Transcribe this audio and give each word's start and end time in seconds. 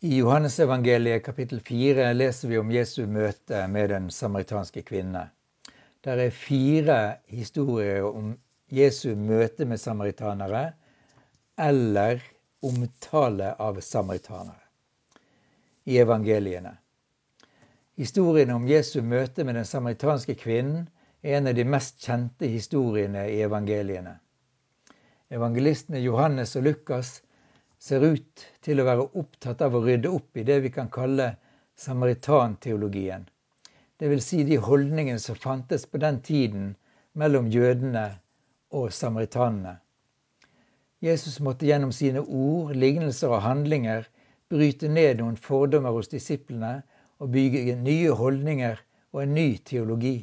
I 0.00 0.16
Johannesevangeliet 0.16 1.24
kapittel 1.24 1.60
4 1.60 2.12
leser 2.12 2.48
vi 2.48 2.58
om 2.58 2.68
Jesu 2.70 3.06
møte 3.10 3.64
med 3.66 3.90
den 3.90 4.04
samaritanske 4.14 4.84
kvinne. 4.86 5.24
Det 6.06 6.14
er 6.14 6.30
fire 6.30 6.98
historier 7.26 8.06
om 8.06 8.36
Jesu 8.70 9.16
møte 9.18 9.66
med 9.66 9.82
samaritanere 9.82 10.62
eller 11.58 12.22
omtale 12.62 13.50
av 13.58 13.82
samaritanere 13.82 14.62
i 15.90 15.98
evangeliene. 15.98 16.76
Historien 17.98 18.54
om 18.54 18.70
Jesu 18.70 19.00
møte 19.02 19.42
med 19.42 19.58
den 19.58 19.66
samaritanske 19.66 20.38
kvinnen 20.38 20.86
er 21.26 21.40
en 21.40 21.50
av 21.50 21.58
de 21.58 21.66
mest 21.66 21.98
kjente 22.06 22.46
historiene 22.46 23.26
i 23.34 23.42
evangeliene. 23.42 24.14
Evangelistene 25.26 26.06
Johannes 26.06 26.54
og 26.54 26.70
Lukas 26.70 27.16
ser 27.78 28.04
ut 28.04 28.46
til 28.64 28.80
å 28.80 28.86
være 28.88 29.08
opptatt 29.20 29.62
av 29.62 29.76
å 29.76 29.82
rydde 29.84 30.10
opp 30.10 30.36
i 30.36 30.46
det 30.46 30.58
vi 30.64 30.70
kan 30.74 30.90
kalle 30.90 31.32
samaritanteologien. 31.78 33.28
Dvs. 33.98 34.24
Si 34.24 34.44
de 34.46 34.58
holdningene 34.62 35.18
som 35.22 35.38
fantes 35.38 35.86
på 35.86 35.98
den 36.02 36.20
tiden 36.22 36.72
mellom 37.18 37.48
jødene 37.50 38.06
og 38.74 38.92
samaritanene. 38.92 39.78
Jesus 41.02 41.38
måtte 41.40 41.66
gjennom 41.66 41.92
sine 41.94 42.20
ord, 42.22 42.74
lignelser 42.74 43.30
og 43.30 43.44
handlinger 43.44 44.08
bryte 44.50 44.90
ned 44.90 45.20
noen 45.20 45.36
fordommer 45.38 45.94
hos 45.94 46.10
disiplene 46.10 46.80
og 47.22 47.30
bygge 47.34 47.76
nye 47.78 48.14
holdninger 48.14 48.80
og 49.14 49.22
en 49.22 49.34
ny 49.34 49.48
teologi. 49.66 50.18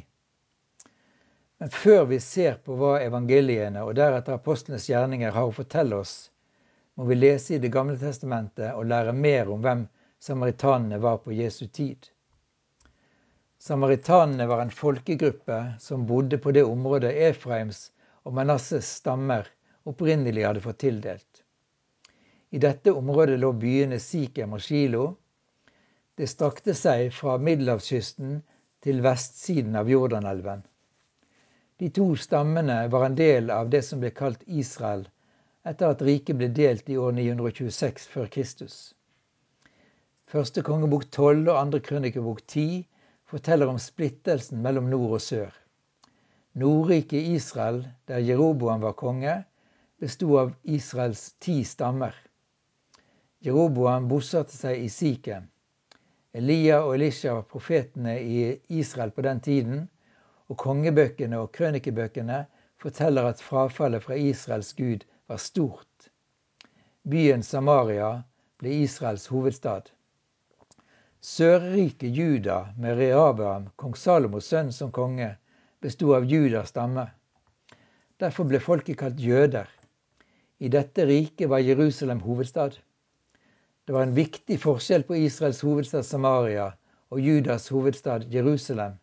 Men 1.59 1.71
før 1.71 2.03
vi 2.11 2.19
ser 2.19 2.59
på 2.63 2.75
hva 2.75 2.97
evangeliene 3.03 3.83
og 3.87 3.95
deretter 3.95 4.35
apostlenes 4.35 4.89
gjerninger 4.89 5.31
har 5.31 5.47
å 5.47 5.55
fortelle 5.55 6.01
oss, 6.03 6.29
må 6.95 7.05
vi 7.05 7.15
lese 7.15 7.55
i 7.55 7.59
Det 7.59 7.71
gamle 7.73 7.97
testamentet 7.99 8.73
og 8.73 8.87
lære 8.87 9.13
mer 9.13 9.49
om 9.51 9.63
hvem 9.63 9.85
samaritanene 10.19 10.99
var 11.03 11.17
på 11.23 11.33
Jesu 11.35 11.67
tid. 11.67 12.07
Samaritanene 13.59 14.47
var 14.47 14.61
en 14.61 14.71
folkegruppe 14.71 15.59
som 15.79 16.05
bodde 16.07 16.37
på 16.37 16.53
det 16.55 16.63
området 16.63 17.11
Efraims 17.27 17.89
og 18.23 18.35
Manasses 18.37 18.87
stammer 19.01 19.47
opprinnelig 19.85 20.45
hadde 20.45 20.63
fått 20.63 20.83
tildelt. 20.85 21.41
I 22.55 22.61
dette 22.61 22.93
området 22.93 23.39
lå 23.41 23.51
byene 23.59 23.99
Sikhem 23.99 24.53
og 24.55 24.63
Shilo. 24.63 25.05
Det 26.15 26.29
strakte 26.31 26.75
seg 26.77 27.09
fra 27.13 27.35
middelhavskysten 27.41 28.37
til 28.85 29.01
vestsiden 29.03 29.75
av 29.75 29.89
Jordanelven. 29.91 30.61
De 31.81 31.89
to 31.91 32.13
stammene 32.15 32.85
var 32.87 33.09
en 33.09 33.17
del 33.19 33.51
av 33.51 33.69
det 33.73 33.81
som 33.83 33.99
ble 33.99 34.13
kalt 34.15 34.45
Israel 34.45 35.03
etter 35.65 35.91
at 35.91 36.01
riket 36.05 36.37
ble 36.37 36.49
delt 36.53 36.89
i 36.89 36.97
år 37.01 37.15
926 37.17 38.05
før 38.11 38.27
Kristus. 38.35 38.75
Første 40.29 40.61
kongebok 40.65 41.07
12 41.09 41.47
og 41.47 41.57
andre 41.59 41.79
krønikebok 41.85 42.43
10 42.47 42.85
forteller 43.29 43.69
om 43.71 43.79
splittelsen 43.81 44.61
mellom 44.61 44.89
nord 44.91 45.17
og 45.17 45.21
sør. 45.21 45.55
Nordriket 46.53 47.29
Israel, 47.35 47.81
der 48.07 48.21
Jeroboam 48.23 48.81
var 48.81 48.93
konge, 48.99 49.35
bestod 49.99 50.39
av 50.39 50.53
Israels 50.63 51.33
ti 51.41 51.63
stammer. 51.63 52.13
Jeroboam 53.45 54.07
bosatte 54.07 54.55
seg 54.55 54.85
i 54.85 54.89
Sikhem. 54.89 55.49
Elia 56.35 56.81
og 56.83 56.93
Elisha 56.95 57.33
var 57.33 57.49
profetene 57.49 58.15
i 58.21 58.37
Israel 58.69 59.11
på 59.11 59.25
den 59.25 59.41
tiden, 59.41 59.83
og 60.47 60.57
kongebøkene 60.61 61.39
og 61.41 61.51
krønikebøkene 61.57 62.43
forteller 62.81 63.29
at 63.31 63.41
frafallet 63.41 64.03
fra 64.03 64.17
Israels 64.19 64.73
gud 64.77 65.05
var 65.27 65.37
stort. 65.37 66.09
Byen 67.03 67.43
Samaria 67.43 68.23
ble 68.57 68.69
Israels 68.69 69.27
hovedstad. 69.27 69.89
Sørriket 71.21 72.09
Juda 72.09 72.73
med 72.77 72.97
Rehabeam, 72.97 73.69
kong 73.75 73.95
Salomos 73.97 74.49
sønn, 74.51 74.71
som 74.73 74.91
konge, 74.93 75.31
bestod 75.81 76.15
av 76.19 76.25
Judas 76.29 76.69
stamme. 76.69 77.07
Derfor 78.21 78.45
ble 78.49 78.61
folket 78.61 78.99
kalt 79.01 79.19
jøder. 79.19 79.69
I 80.57 80.69
dette 80.69 81.05
riket 81.05 81.49
var 81.49 81.65
Jerusalem 81.65 82.21
hovedstad. 82.21 82.77
Det 83.85 83.93
var 83.93 84.05
en 84.05 84.15
viktig 84.15 84.59
forskjell 84.61 85.03
på 85.03 85.17
Israels 85.25 85.61
hovedstad 85.65 86.05
Samaria 86.05 86.71
og 87.09 87.19
Judas 87.21 87.67
hovedstad 87.73 88.29
Jerusalem. 88.33 88.95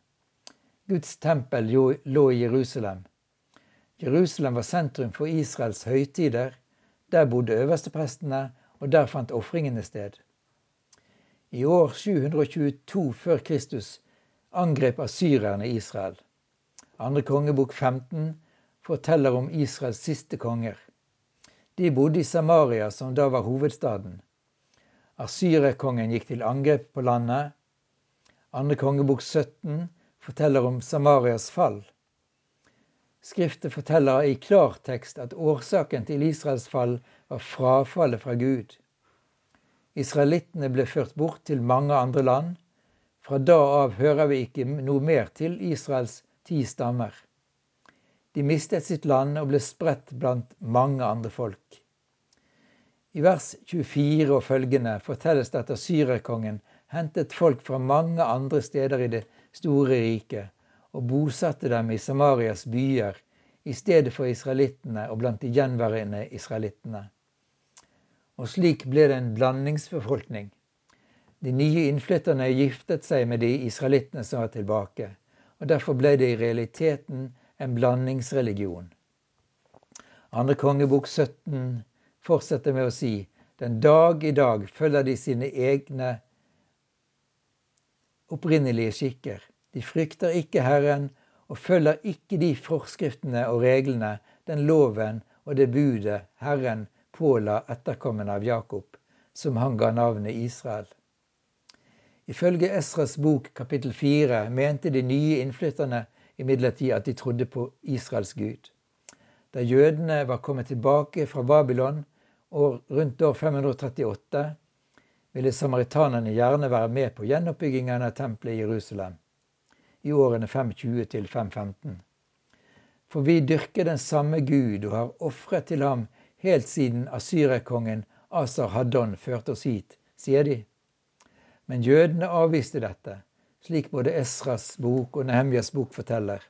Guds 0.89 1.16
tempel 1.16 1.69
lå 2.04 2.31
i 2.31 2.41
Jerusalem. 2.41 3.04
Jerusalem 4.03 4.55
var 4.59 4.67
sentrum 4.67 5.13
for 5.15 5.31
Israels 5.31 5.85
høytider. 5.87 6.57
Der 7.13 7.27
bodde 7.31 7.55
øversteprestene, 7.55 8.51
og 8.81 8.93
der 8.93 9.07
fant 9.07 9.31
ofringene 9.31 9.83
sted. 9.83 10.17
I 11.53 11.65
år 11.65 11.93
722 11.95 13.15
før 13.15 13.39
Kristus 13.39 14.01
angrep 14.53 14.99
asyrerne 14.99 15.69
Israel. 15.69 16.17
Andre 16.99 17.23
kongebok 17.23 17.73
15 17.73 18.33
forteller 18.83 19.39
om 19.39 19.51
Israels 19.51 20.03
siste 20.03 20.37
konger. 20.37 20.75
De 21.79 21.91
bodde 21.91 22.21
i 22.21 22.27
Samaria, 22.27 22.91
som 22.91 23.15
da 23.15 23.29
var 23.31 23.47
hovedstaden. 23.47 24.21
Asyrerkongen 25.19 26.11
gikk 26.11 26.27
til 26.33 26.43
angrep 26.43 26.91
på 26.95 27.07
landet. 27.07 27.55
Andre 28.53 28.77
kongebok 28.77 29.23
17 29.23 29.87
forteller 30.19 30.67
om 30.67 30.81
Samarias 30.81 31.51
fall. 31.51 31.84
Skriftet 33.22 33.71
forteller 33.72 34.25
i 34.27 34.34
klartekst 34.34 35.19
at 35.22 35.34
årsaken 35.34 36.06
til 36.09 36.25
Israels 36.27 36.65
fall 36.69 36.97
var 37.31 37.43
frafallet 37.47 38.22
fra 38.25 38.34
Gud. 38.34 38.72
Israelittene 39.94 40.71
ble 40.75 40.87
ført 40.91 41.12
bort 41.15 41.44
til 41.47 41.62
mange 41.62 41.94
andre 41.94 42.25
land. 42.27 42.49
Fra 43.22 43.38
da 43.38 43.59
av 43.83 43.94
hører 44.00 44.27
vi 44.33 44.41
ikke 44.47 44.66
noe 44.66 45.05
mer 45.06 45.31
til 45.38 45.55
Israels 45.71 46.16
ti 46.49 46.65
stammer. 46.66 47.15
De 48.34 48.43
mistet 48.43 48.88
sitt 48.88 49.06
land 49.06 49.39
og 49.39 49.53
ble 49.53 49.60
spredt 49.62 50.10
blant 50.19 50.56
mange 50.59 51.04
andre 51.06 51.31
folk. 51.31 51.78
I 53.15 53.22
vers 53.22 53.53
24 53.71 54.33
og 54.33 54.43
følgende 54.49 54.97
fortelles 55.04 55.53
det 55.53 55.62
at 55.62 55.71
asyrerkongen 55.77 56.59
hentet 56.97 57.37
folk 57.37 57.62
fra 57.62 57.78
mange 57.78 58.25
andre 58.25 58.62
steder 58.65 59.04
i 59.06 59.10
det 59.15 59.22
store 59.54 60.00
riket 60.00 60.50
og 60.92 61.06
bosatte 61.08 61.70
dem 61.72 61.91
i 61.91 61.98
Samarias 61.98 62.64
byer 62.69 63.19
i 63.64 63.75
stedet 63.76 64.12
for 64.14 64.28
israelittene 64.28 65.06
og 65.10 65.20
blant 65.22 65.41
de 65.42 65.50
gjenværende 65.54 66.26
israelittene. 66.34 67.04
Og 68.41 68.48
slik 68.48 68.86
ble 68.91 69.06
det 69.10 69.19
en 69.19 69.34
blandingsbefolkning. 69.36 70.50
De 71.42 71.53
nye 71.53 71.86
innflytterne 71.91 72.48
giftet 72.54 73.06
seg 73.06 73.26
med 73.30 73.42
de 73.42 73.50
israelittene 73.69 74.25
som 74.26 74.42
var 74.42 74.53
tilbake, 74.54 75.08
og 75.60 75.70
derfor 75.70 75.98
ble 75.98 76.16
det 76.19 76.32
i 76.32 76.41
realiteten 76.41 77.30
en 77.62 77.74
blandingsreligion. 77.78 78.91
Andre 80.32 80.56
kongebok 80.59 81.06
17 81.06 81.82
fortsetter 82.24 82.74
med 82.74 82.88
å 82.88 82.94
si 82.94 83.14
den 83.62 83.78
dag 83.82 84.24
i 84.24 84.32
dag 84.34 84.64
følger 84.74 85.04
de 85.06 85.16
sine 85.19 85.50
egne 85.50 86.16
opprinnelige 88.32 88.94
skikker. 88.97 89.42
De 89.72 89.83
frykter 89.83 90.34
ikke 90.37 90.62
Herren 90.62 91.10
og 91.49 91.59
følger 91.59 92.00
ikke 92.05 92.38
de 92.41 92.55
forskriftene 92.56 93.47
og 93.49 93.62
reglene, 93.65 94.19
den 94.47 94.66
loven 94.69 95.22
og 95.44 95.56
det 95.56 95.71
budet 95.72 96.27
Herren 96.41 96.87
påla 97.12 97.62
etterkommende 97.72 98.34
av 98.37 98.44
Jakob, 98.44 98.97
som 99.34 99.56
han 99.56 99.78
ga 99.81 99.91
navnet 99.97 100.37
Israel. 100.37 100.87
Ifølge 102.28 102.71
Esras 102.78 103.16
bok 103.16 103.50
kapittel 103.56 103.93
4 103.93 104.44
mente 104.50 104.91
de 104.91 105.03
nye 105.03 105.41
innflytterne 105.43 106.04
imidlertid 106.39 106.93
at 106.93 107.09
de 107.09 107.16
trodde 107.16 107.47
på 107.47 107.66
Israels 107.83 108.33
Gud. 108.33 108.71
Da 109.53 109.60
jødene 109.60 110.22
var 110.28 110.44
kommet 110.44 110.69
tilbake 110.69 111.27
fra 111.27 111.43
Babylon 111.43 112.04
rundt 112.53 113.22
år 113.22 113.34
538, 113.34 114.45
ville 115.33 115.53
samaritanerne 115.53 116.33
gjerne 116.33 116.71
være 116.71 116.89
med 116.89 117.10
på 117.16 117.24
gjenoppbyggingen 117.24 118.04
av 118.04 118.16
tempelet 118.16 118.54
i 118.54 118.65
Jerusalem 118.65 119.16
i 120.03 120.13
årene 120.13 120.47
520 120.47 121.04
til 121.15 121.28
515. 121.28 122.01
For 123.13 123.22
vi 123.27 123.41
dyrker 123.41 123.84
den 123.84 123.99
samme 123.99 124.41
Gud 124.41 124.84
og 124.89 124.97
har 124.97 125.10
ofret 125.21 125.69
til 125.69 125.83
ham 125.84 126.07
helt 126.43 126.69
siden 126.69 127.09
asyrerkongen 127.13 128.04
Asar 128.33 128.72
Haddon 128.72 129.16
førte 129.16 129.53
oss 129.53 129.66
hit, 129.69 129.99
sier 130.16 130.47
de. 130.49 130.63
Men 131.69 131.84
jødene 131.84 132.28
avviste 132.28 132.81
dette, 132.81 133.19
slik 133.63 133.91
både 133.93 134.15
Esras 134.16 134.72
bok 134.81 135.21
og 135.21 135.28
Nehemjas 135.28 135.71
bok 135.77 135.93
forteller. 135.95 136.41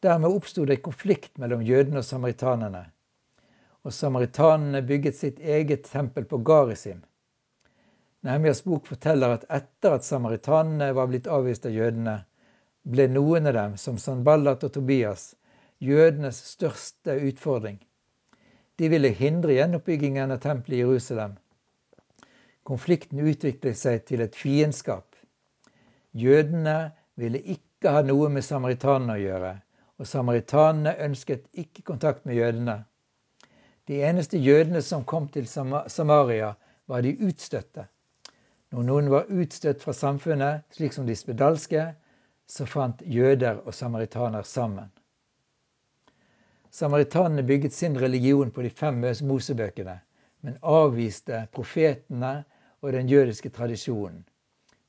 Dermed 0.00 0.30
oppsto 0.30 0.64
det 0.64 0.78
en 0.78 0.86
konflikt 0.86 1.40
mellom 1.42 1.64
jødene 1.66 2.00
og 2.00 2.06
samaritanene. 2.06 2.84
Og 3.82 3.92
samaritanene 3.94 4.82
bygget 4.86 5.18
sitt 5.18 5.42
eget 5.42 5.90
tempel 5.90 6.24
på 6.30 6.38
Garisim. 6.38 7.02
Nehemjas 8.22 8.62
bok 8.62 8.86
forteller 8.86 9.34
at 9.36 9.46
etter 9.50 9.98
at 9.98 10.06
samaritanene 10.06 10.92
var 10.94 11.10
blitt 11.10 11.26
avvist 11.30 11.66
av 11.66 11.74
jødene, 11.74 12.20
ble 12.88 13.08
noen 13.12 13.46
av 13.50 13.54
dem, 13.54 13.76
som 13.76 13.98
Sanballat 14.00 14.64
og 14.64 14.72
Tobias, 14.72 15.34
jødenes 15.84 16.40
største 16.54 17.14
utfordring. 17.28 17.78
De 18.78 18.88
ville 18.88 19.10
hindre 19.12 19.56
gjenoppbyggingen 19.58 20.32
av 20.32 20.40
tempelet 20.42 20.78
i 20.78 20.82
Jerusalem. 20.82 21.36
Konflikten 22.68 23.20
utviklet 23.24 23.78
seg 23.78 24.04
til 24.08 24.22
et 24.24 24.36
fiendskap. 24.36 25.16
Jødene 26.12 26.92
ville 27.18 27.40
ikke 27.42 27.92
ha 27.94 28.02
noe 28.06 28.28
med 28.32 28.46
samaritanene 28.46 29.16
å 29.16 29.22
gjøre, 29.22 29.52
og 29.98 30.06
samaritanene 30.06 30.94
ønsket 31.08 31.46
ikke 31.52 31.84
kontakt 31.90 32.26
med 32.26 32.38
jødene. 32.38 32.78
De 33.88 34.02
eneste 34.04 34.38
jødene 34.38 34.82
som 34.84 35.04
kom 35.04 35.28
til 35.32 35.46
Samaria, 35.48 36.54
var 36.88 37.02
de 37.04 37.12
utstøtte. 37.24 37.84
Når 38.72 38.84
noen 38.84 39.08
var 39.12 39.28
utstøtt 39.32 39.82
fra 39.84 39.92
samfunnet, 39.96 40.64
slik 40.72 40.94
som 40.96 41.06
de 41.08 41.16
spedalske, 41.16 41.82
så 42.48 42.66
fant 42.66 43.02
jøder 43.04 43.60
og 43.66 43.74
samaritaner 43.74 44.42
sammen. 44.42 44.88
Samaritanene 46.70 47.42
bygget 47.42 47.72
sin 47.72 47.96
religion 48.00 48.50
på 48.50 48.62
de 48.62 48.70
fem 48.70 49.00
Mosebøkene, 49.28 49.98
men 50.40 50.58
avviste 50.62 51.46
profetene 51.52 52.44
og 52.80 52.92
den 52.92 53.08
jødiske 53.08 53.48
tradisjonen. 53.48 54.24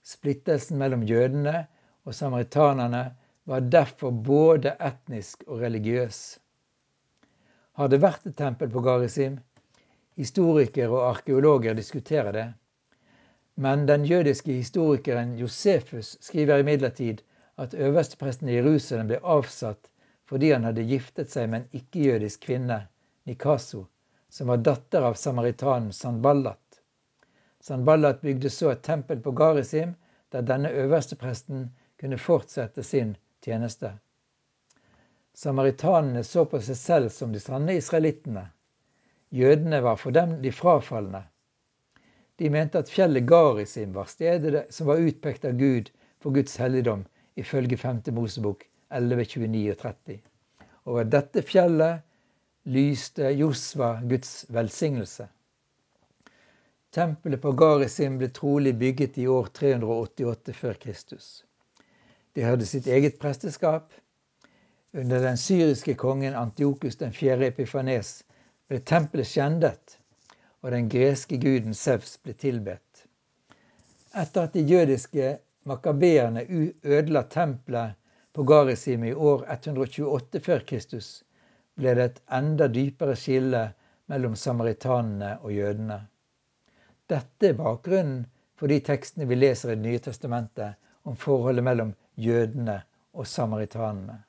Splittelsen 0.04 0.78
mellom 0.78 1.04
jødene 1.04 1.68
og 2.06 2.16
samaritanerne 2.16 3.04
var 3.46 3.60
derfor 3.60 4.12
både 4.12 4.76
etnisk 4.80 5.44
og 5.48 5.62
religiøs. 5.62 6.40
Har 7.74 7.88
det 7.88 8.02
vært 8.02 8.28
et 8.28 8.38
tempel 8.38 8.70
på 8.70 8.82
Garisim? 8.82 9.40
Historikere 10.20 10.92
og 10.92 11.10
arkeologer 11.10 11.74
diskuterer 11.74 12.32
det. 12.32 12.48
Men 13.56 13.88
den 13.88 14.06
jødiske 14.06 14.52
historikeren 14.52 15.38
Josefus 15.40 16.18
skriver 16.22 16.60
imidlertid 16.60 17.24
at 17.60 17.74
øverstepresten 17.74 18.50
i 18.50 18.56
Jerusalem 18.56 19.10
ble 19.12 19.20
avsatt 19.24 19.90
fordi 20.30 20.52
han 20.54 20.68
hadde 20.68 20.86
giftet 20.86 21.32
seg 21.34 21.50
med 21.50 21.64
en 21.64 21.80
ikke-jødisk 21.82 22.44
kvinne, 22.46 22.84
Nikaso, 23.26 23.88
som 24.30 24.52
var 24.52 24.62
datter 24.66 25.06
av 25.08 25.18
samaritanen 25.18 25.92
Sanballat. 25.94 26.82
Sanballat 27.60 28.22
bygde 28.22 28.50
så 28.54 28.70
et 28.72 28.84
tempel 28.86 29.20
på 29.26 29.34
Garisim, 29.36 29.96
der 30.30 30.46
denne 30.46 30.70
øverstepresten 30.70 31.66
kunne 32.00 32.22
fortsette 32.22 32.84
sin 32.84 33.16
tjeneste. 33.46 33.92
Samaritanene 35.34 36.24
så 36.24 36.46
på 36.46 36.62
seg 36.62 36.78
selv 36.78 37.12
som 37.16 37.34
de 37.34 37.42
sanne 37.42 37.76
israelittene. 37.82 38.46
Jødene 39.30 39.82
var 39.82 39.98
for 39.98 40.14
dem 40.16 40.40
de 40.42 40.52
frafalne. 40.54 41.26
De 42.40 42.50
mente 42.50 42.80
at 42.80 42.90
fjellet 42.90 43.28
Garisim 43.28 43.94
var 43.98 44.08
stedet 44.08 44.68
som 44.74 44.88
var 44.88 45.02
utpekt 45.04 45.46
av 45.46 45.58
Gud 45.60 45.90
for 46.22 46.32
Guds 46.36 46.56
helligdom, 46.62 47.04
ifølge 47.40 47.78
5. 47.78 48.02
Mosebok 48.16 48.64
11, 48.92 49.26
29 49.26 49.72
og 49.72 49.78
30. 49.78 50.20
Over 50.86 51.04
dette 51.04 51.44
fjellet 51.46 52.06
lyste 52.70 53.32
Josva 53.38 54.00
Guds 54.02 54.46
velsignelse. 54.50 55.28
Tempelet 56.92 57.42
på 57.42 57.52
Garisim 57.54 58.18
ble 58.18 58.32
trolig 58.34 58.74
bygget 58.78 59.18
i 59.22 59.28
år 59.30 59.52
388 59.54 60.56
før 60.58 60.80
Kristus. 60.82 61.28
De 62.34 62.46
hadde 62.46 62.66
sitt 62.66 62.88
eget 62.88 63.20
presteskap. 63.22 63.94
Under 64.94 65.22
den 65.22 65.38
syriske 65.38 65.94
kongen 65.94 66.34
Antiokus 66.34 66.98
den 66.98 67.14
4. 67.14 67.52
Epifanes 67.52 68.24
ble 68.70 68.80
tempelet 68.82 69.30
skjendet, 69.30 70.00
og 70.62 70.74
den 70.74 70.90
greske 70.90 71.38
guden 71.42 71.78
Sevs 71.78 72.18
ble 72.24 72.34
tilbedt. 72.34 73.06
Etter 74.18 74.48
at 74.48 74.58
de 74.58 74.66
jødiske 74.66 75.36
makabeerne 75.70 76.46
ødela 76.84 77.24
tempelet 77.30 77.98
på 78.34 78.44
Garisim 78.44 79.04
i 79.04 79.14
år 79.14 79.46
128 79.52 80.42
før 80.46 80.66
Kristus, 80.68 81.10
ble 81.80 81.94
det 81.98 82.06
et 82.10 82.22
enda 82.40 82.68
dypere 82.68 83.16
skille 83.18 83.64
mellom 84.12 84.36
samaritanene 84.36 85.36
og 85.44 85.54
jødene. 85.54 86.00
Dette 87.10 87.52
er 87.52 87.58
bakgrunnen 87.58 88.26
for 88.60 88.72
de 88.72 88.80
tekstene 88.84 89.28
vi 89.30 89.38
leser 89.38 89.72
i 89.72 89.76
Det 89.76 89.86
nye 89.86 90.00
testamentet 90.04 90.76
om 91.04 91.16
forholdet 91.16 91.64
mellom 91.64 91.94
jødene 92.16 92.82
og 93.14 93.28
samaritanene. 93.28 94.20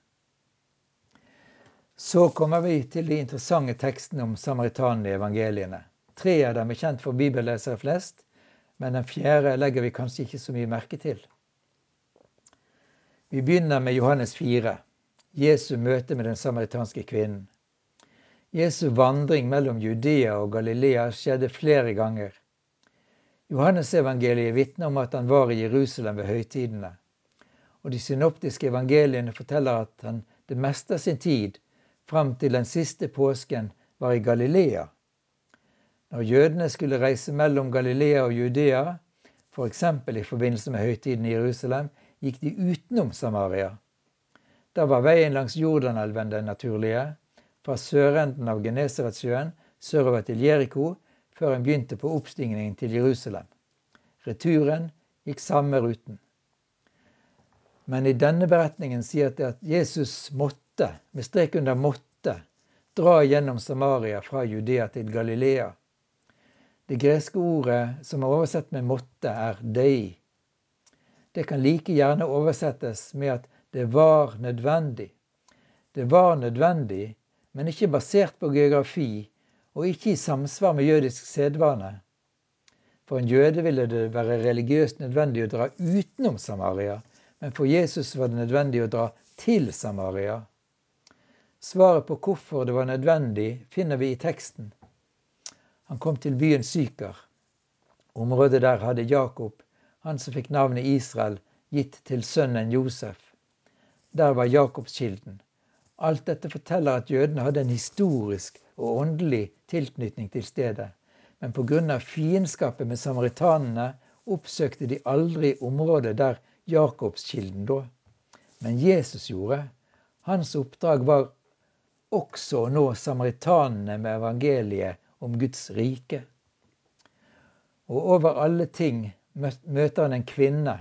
Så 1.97 2.29
kommer 2.29 2.61
vi 2.61 2.83
til 2.83 3.09
de 3.09 3.19
interessante 3.21 3.75
tekstene 3.75 4.23
om 4.23 4.37
samaritanene 4.37 5.11
i 5.11 5.17
evangeliene. 5.19 5.83
Tre 6.17 6.37
av 6.49 6.55
dem 6.57 6.71
er 6.71 6.79
kjent 6.81 7.03
for 7.03 7.17
bibellesere 7.17 7.77
flest, 7.81 8.23
men 8.81 8.97
den 8.97 9.05
fjerde 9.05 9.57
legger 9.61 9.85
vi 9.85 9.93
kanskje 9.93 10.25
ikke 10.25 10.41
så 10.41 10.55
mye 10.57 10.69
merke 10.71 10.97
til. 11.01 11.21
Vi 13.31 13.43
begynner 13.45 13.81
med 13.85 13.95
Johannes 13.95 14.33
4, 14.39 14.73
Jesu 15.37 15.77
møte 15.79 16.17
med 16.17 16.27
den 16.27 16.37
samaritanske 16.37 17.05
kvinnen. 17.07 17.45
Jesu 18.57 18.89
vandring 18.91 19.47
mellom 19.53 19.79
Judea 19.79 20.33
og 20.41 20.57
Galilea 20.57 21.05
skjedde 21.15 21.53
flere 21.53 21.93
ganger. 21.95 22.33
Johannesevangeliet 23.53 24.57
vitner 24.57 24.89
om 24.89 24.99
at 24.99 25.15
han 25.15 25.29
var 25.31 25.53
i 25.53 25.61
Jerusalem 25.61 26.17
ved 26.19 26.27
høytidene. 26.27 26.91
Og 27.85 27.93
de 27.93 28.01
synoptiske 28.01 28.73
evangeliene 28.73 29.37
forteller 29.37 29.85
at 29.85 30.07
han 30.09 30.25
det 30.51 30.59
meste 30.59 30.97
av 30.97 31.05
sin 31.05 31.21
tid, 31.21 31.61
fram 32.11 32.35
til 32.41 32.57
den 32.57 32.67
siste 32.67 33.09
påsken, 33.09 33.71
var 34.01 34.17
i 34.17 34.25
Galilea. 34.25 34.89
Når 36.11 36.23
jødene 36.27 36.67
skulle 36.69 36.99
reise 36.99 37.33
mellom 37.33 37.71
Galilea 37.73 38.25
og 38.25 38.33
Judea, 38.35 38.97
f.eks. 39.55 39.83
I 39.83 40.23
forbindelse 40.27 40.71
med 40.75 40.83
høytiden 40.83 41.27
i 41.27 41.37
Jerusalem, 41.37 41.91
gikk 42.21 42.41
de 42.43 42.55
utenom 42.73 43.13
Samaria. 43.15 43.71
Da 44.75 44.87
var 44.91 45.05
veien 45.07 45.35
langs 45.35 45.57
Jordanelven 45.57 46.33
den 46.33 46.51
naturlige, 46.51 47.05
fra 47.65 47.77
sørenden 47.77 48.49
av 48.49 48.63
Genesaretsjøen 48.65 49.53
sørover 49.81 50.27
til 50.27 50.43
Jeriko, 50.43 50.95
før 51.37 51.55
han 51.55 51.65
begynte 51.65 51.97
på 51.97 52.11
oppstigningen 52.17 52.75
til 52.77 52.95
Jerusalem. 52.99 53.47
Returen 54.27 54.91
gikk 55.29 55.41
samme 55.41 55.81
ruten. 55.81 56.19
Men 57.91 58.07
i 58.07 58.15
denne 58.15 58.47
beretningen 58.51 59.03
sier 59.07 59.31
det 59.35 59.47
at 59.47 59.63
Jesus 59.63 60.31
måtte, 60.37 60.91
med 61.15 61.27
strek 61.27 61.57
under 61.59 61.79
måtte, 61.79 62.37
dra 62.99 63.21
gjennom 63.25 63.59
Samaria 63.63 64.21
fra 64.23 64.45
Judea 64.45 64.89
til 64.93 65.11
Galilea. 65.11 65.71
Det 66.91 66.97
greske 66.99 67.39
ordet 67.39 68.03
som 68.03 68.25
er 68.27 68.33
oversett 68.35 68.73
med 68.75 68.83
'måtte', 68.85 69.31
er 69.31 69.59
'dei'. 69.63 70.17
Det 71.33 71.45
kan 71.47 71.63
like 71.63 71.93
gjerne 71.93 72.27
oversettes 72.27 73.15
med 73.15 73.31
at 73.33 73.45
det 73.71 73.85
var 73.93 74.35
nødvendig. 74.41 75.13
Det 75.95 76.05
var 76.11 76.35
nødvendig, 76.37 77.17
men 77.53 77.69
ikke 77.69 77.89
basert 77.89 78.35
på 78.41 78.51
geografi 78.51 79.31
og 79.75 79.87
ikke 79.87 80.11
i 80.11 80.17
samsvar 80.17 80.73
med 80.73 80.85
jødisk 80.85 81.27
sedvane. 81.27 82.01
For 83.07 83.19
en 83.19 83.29
jøde 83.29 83.63
ville 83.63 83.87
det 83.87 84.15
være 84.15 84.43
religiøst 84.43 84.99
nødvendig 84.99 85.47
å 85.47 85.53
dra 85.55 85.71
utenom 85.79 86.39
Samaria, 86.39 87.01
men 87.41 87.53
for 87.53 87.71
Jesus 87.71 88.17
var 88.17 88.35
det 88.35 88.43
nødvendig 88.43 88.83
å 88.83 88.91
dra 88.91 89.07
til 89.37 89.73
Samaria. 89.73 90.41
Svaret 91.61 92.07
på 92.11 92.19
hvorfor 92.19 92.65
det 92.65 92.75
var 92.75 92.91
nødvendig, 92.91 93.67
finner 93.71 93.97
vi 93.97 94.11
i 94.11 94.19
teksten. 94.19 94.75
Han 95.91 95.99
kom 95.99 96.17
til 96.23 96.37
byen 96.39 96.63
Syker. 96.63 97.17
Området 98.15 98.61
der 98.63 98.79
hadde 98.79 99.03
Jakob, 99.11 99.63
han 100.07 100.21
som 100.23 100.37
fikk 100.37 100.53
navnet 100.55 100.87
Israel, 100.87 101.41
gitt 101.75 101.97
til 102.07 102.23
sønnen 102.23 102.71
Josef. 102.71 103.19
Der 104.15 104.37
var 104.39 104.47
Jakobskilden. 104.47 105.41
Alt 105.99 106.29
dette 106.31 106.51
forteller 106.53 107.01
at 107.01 107.11
jødene 107.11 107.43
hadde 107.43 107.65
en 107.67 107.75
historisk 107.75 108.63
og 108.77 109.01
åndelig 109.01 109.51
tilknytning 109.67 110.31
til 110.31 110.47
stedet. 110.47 110.89
Men 111.43 111.53
pga. 111.59 111.99
fiendskapet 111.99 112.87
med 112.87 113.03
samaritanene 113.03 113.91
oppsøkte 114.31 114.87
de 114.87 115.03
aldri 115.05 115.57
området 115.61 116.17
der 116.23 116.39
Jakobskilden 116.71 117.67
lå. 117.67 117.83
Men 118.63 118.79
Jesus 118.79 119.27
gjorde. 119.27 119.65
Hans 120.31 120.55
oppdrag 120.55 121.03
var 121.03 121.33
også 122.15 122.67
å 122.69 122.75
nå 122.79 122.93
samaritanene 122.95 123.99
med 123.99 124.21
evangeliet 124.23 125.03
om 125.21 125.39
Guds 125.39 125.71
rike. 125.77 126.23
Og 127.91 128.11
over 128.17 128.41
alle 128.43 128.67
ting 128.67 129.05
møter 129.35 130.03
han 130.03 130.17
en 130.17 130.27
kvinne, 130.27 130.77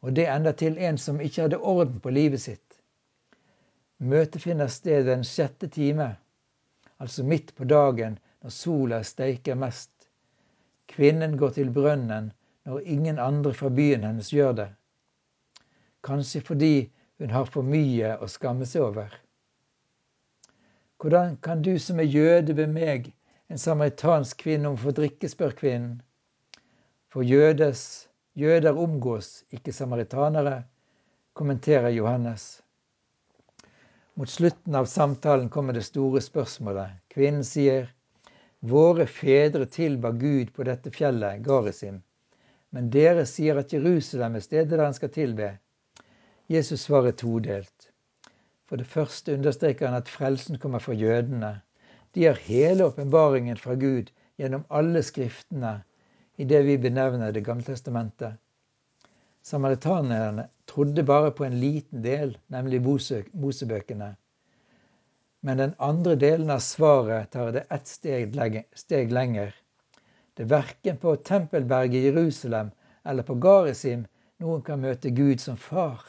og 0.00 0.16
det 0.16 0.26
enda 0.32 0.52
til 0.56 0.78
en 0.78 0.98
som 0.98 1.20
ikke 1.20 1.46
hadde 1.46 1.60
orden 1.60 2.00
på 2.00 2.12
livet 2.14 2.40
sitt. 2.40 2.76
Møtet 4.00 4.42
finner 4.42 4.70
sted 4.72 5.04
den 5.04 5.24
sjette 5.28 5.68
time, 5.68 6.14
altså 6.98 7.24
midt 7.24 7.52
på 7.54 7.66
dagen 7.68 8.16
når 8.40 8.54
sola 8.56 9.02
steiker 9.04 9.58
mest. 9.60 9.90
Kvinnen 10.88 11.36
går 11.38 11.56
til 11.58 11.72
brønnen 11.72 12.30
når 12.64 12.86
ingen 12.94 13.18
andre 13.18 13.52
fra 13.54 13.68
byen 13.68 14.06
hennes 14.08 14.32
gjør 14.32 14.56
det. 14.62 14.68
Kanskje 16.04 16.40
fordi 16.40 16.74
hun 17.20 17.30
har 17.30 17.44
for 17.44 17.66
mye 17.66 18.14
å 18.24 18.28
skamme 18.28 18.64
seg 18.66 18.86
over. 18.88 19.12
Hvordan 21.00 21.36
kan 21.44 21.62
du 21.62 21.74
som 21.78 22.00
er 22.00 22.08
jøde 22.08 22.56
be 22.56 22.66
meg, 22.68 23.12
en 23.50 23.58
samaritansk 23.58 24.44
kvinne, 24.44 24.70
om 24.70 24.78
å 24.78 24.84
få 24.84 24.94
drikke, 24.94 25.28
spør 25.28 25.54
kvinnen. 25.58 25.98
For 27.10 27.26
jødes, 27.26 27.82
jøder 28.38 28.78
omgås 28.78 29.42
ikke 29.50 29.74
samaritanere, 29.74 30.60
kommenterer 31.34 31.90
Johannes. 31.90 32.60
Mot 34.14 34.30
slutten 34.30 34.74
av 34.78 34.86
samtalen 34.86 35.48
kommer 35.50 35.74
det 35.74 35.82
store 35.88 36.22
spørsmålet. 36.22 37.00
Kvinnen 37.10 37.46
sier, 37.46 37.90
Våre 38.60 39.06
fedre 39.08 39.64
tilba 39.66 40.10
Gud 40.12 40.50
på 40.52 40.66
dette 40.68 40.90
fjellet, 40.92 41.40
Garisim. 41.40 42.02
Men 42.70 42.90
dere 42.92 43.24
sier 43.26 43.56
at 43.56 43.72
Jerusalem 43.72 44.36
er 44.36 44.44
stedet 44.44 44.74
der 44.74 44.84
han 44.84 44.94
skal 44.94 45.10
tilbe. 45.14 45.54
Jesus 46.52 46.84
svarer 46.84 47.16
todelt. 47.16 47.88
For 48.68 48.76
det 48.76 48.86
første 48.86 49.34
understreker 49.34 49.88
han 49.88 49.96
at 49.96 50.12
frelsen 50.12 50.60
kommer 50.60 50.78
fra 50.84 50.92
jødene. 50.94 51.54
De 52.12 52.26
har 52.26 52.34
hele 52.34 52.84
åpenbaringen 52.84 53.56
fra 53.56 53.74
Gud 53.74 54.10
gjennom 54.36 54.64
alle 54.68 55.02
skriftene 55.02 55.80
i 56.36 56.44
det 56.44 56.62
vi 56.62 56.78
benevner 56.78 57.32
Det 57.32 57.40
gamle 57.40 57.62
testamentet. 57.64 58.34
Samaritanerne 59.42 60.48
trodde 60.66 61.02
bare 61.02 61.30
på 61.30 61.44
en 61.44 61.60
liten 61.60 62.02
del, 62.02 62.38
nemlig 62.46 62.80
Mosebøkene. 63.32 64.16
Men 65.40 65.56
den 65.56 65.74
andre 65.78 66.14
delen 66.16 66.50
av 66.50 66.58
svaret 66.58 67.30
tar 67.30 67.52
det 67.52 67.64
ett 67.70 67.86
steg, 67.86 68.64
steg 68.74 69.12
lenger. 69.12 69.54
Det 70.34 70.42
er 70.42 70.54
verken 70.54 70.96
på 70.96 71.16
tempelberget 71.16 71.94
i 71.94 72.04
Jerusalem 72.10 72.70
eller 73.04 73.22
på 73.22 73.34
Garisim 73.34 74.06
noen 74.40 74.62
kan 74.62 74.80
møte 74.80 75.10
Gud 75.10 75.40
som 75.40 75.56
far. 75.56 76.04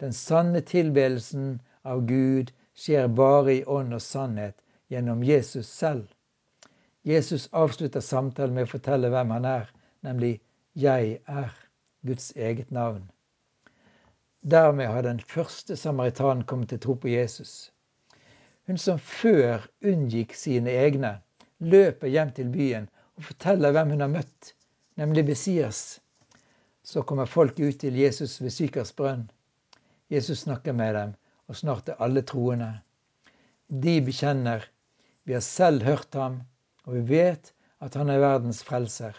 Den 0.00 0.12
sanne 0.12 0.60
tilbedelsen 0.60 1.60
av 1.82 2.06
Gud 2.06 2.50
skjer 2.74 3.08
bare 3.08 3.54
i 3.54 3.64
ånd 3.66 3.94
og 3.94 4.02
sannhet 4.02 4.56
gjennom 4.90 5.22
Jesus 5.24 5.66
selv. 5.66 6.08
Jesus 7.02 7.48
avslutter 7.52 8.02
samtalen 8.04 8.54
med 8.54 8.66
å 8.68 8.72
fortelle 8.74 9.08
hvem 9.12 9.30
han 9.30 9.46
er, 9.48 9.70
nemlig 10.02 10.40
'Jeg 10.74 11.20
er', 11.26 11.56
Guds 12.06 12.32
eget 12.36 12.70
navn. 12.70 13.10
Dermed 14.42 14.86
har 14.86 15.02
den 15.02 15.20
første 15.20 15.76
samaritanen 15.76 16.44
kommet 16.44 16.68
til 16.68 16.80
tro 16.80 16.94
på 16.94 17.08
Jesus. 17.08 17.72
Hun 18.66 18.78
som 18.78 18.98
før 18.98 19.66
unngikk 19.84 20.34
sine 20.34 20.70
egne, 20.70 21.18
løper 21.58 22.08
hjem 22.08 22.32
til 22.32 22.48
byen 22.48 22.88
og 23.16 23.24
forteller 23.24 23.72
hvem 23.72 23.90
hun 23.90 24.00
har 24.00 24.12
møtt, 24.12 24.54
nemlig 24.96 25.26
Besias. 25.26 26.00
Så 26.82 27.02
kommer 27.02 27.24
folk 27.24 27.60
ut 27.60 27.80
til 27.80 27.98
Jesus 27.98 28.40
ved 28.40 28.50
Sykers 28.50 28.92
brønn. 28.92 29.30
Jesus 30.10 30.38
snakker 30.46 30.72
med 30.72 30.94
dem, 30.94 31.14
og 31.48 31.56
snart 31.56 31.88
er 31.88 32.00
alle 32.00 32.22
troende. 32.22 32.80
De 33.68 34.00
bekjenner 34.00 34.64
vi 35.24 35.34
har 35.36 35.44
selv 35.44 35.82
hørt 35.82 36.14
ham, 36.14 36.40
og 36.84 36.94
vi 36.94 37.00
vet 37.14 37.52
at 37.80 37.94
han 37.94 38.10
er 38.10 38.22
verdens 38.22 38.62
frelser. 38.64 39.16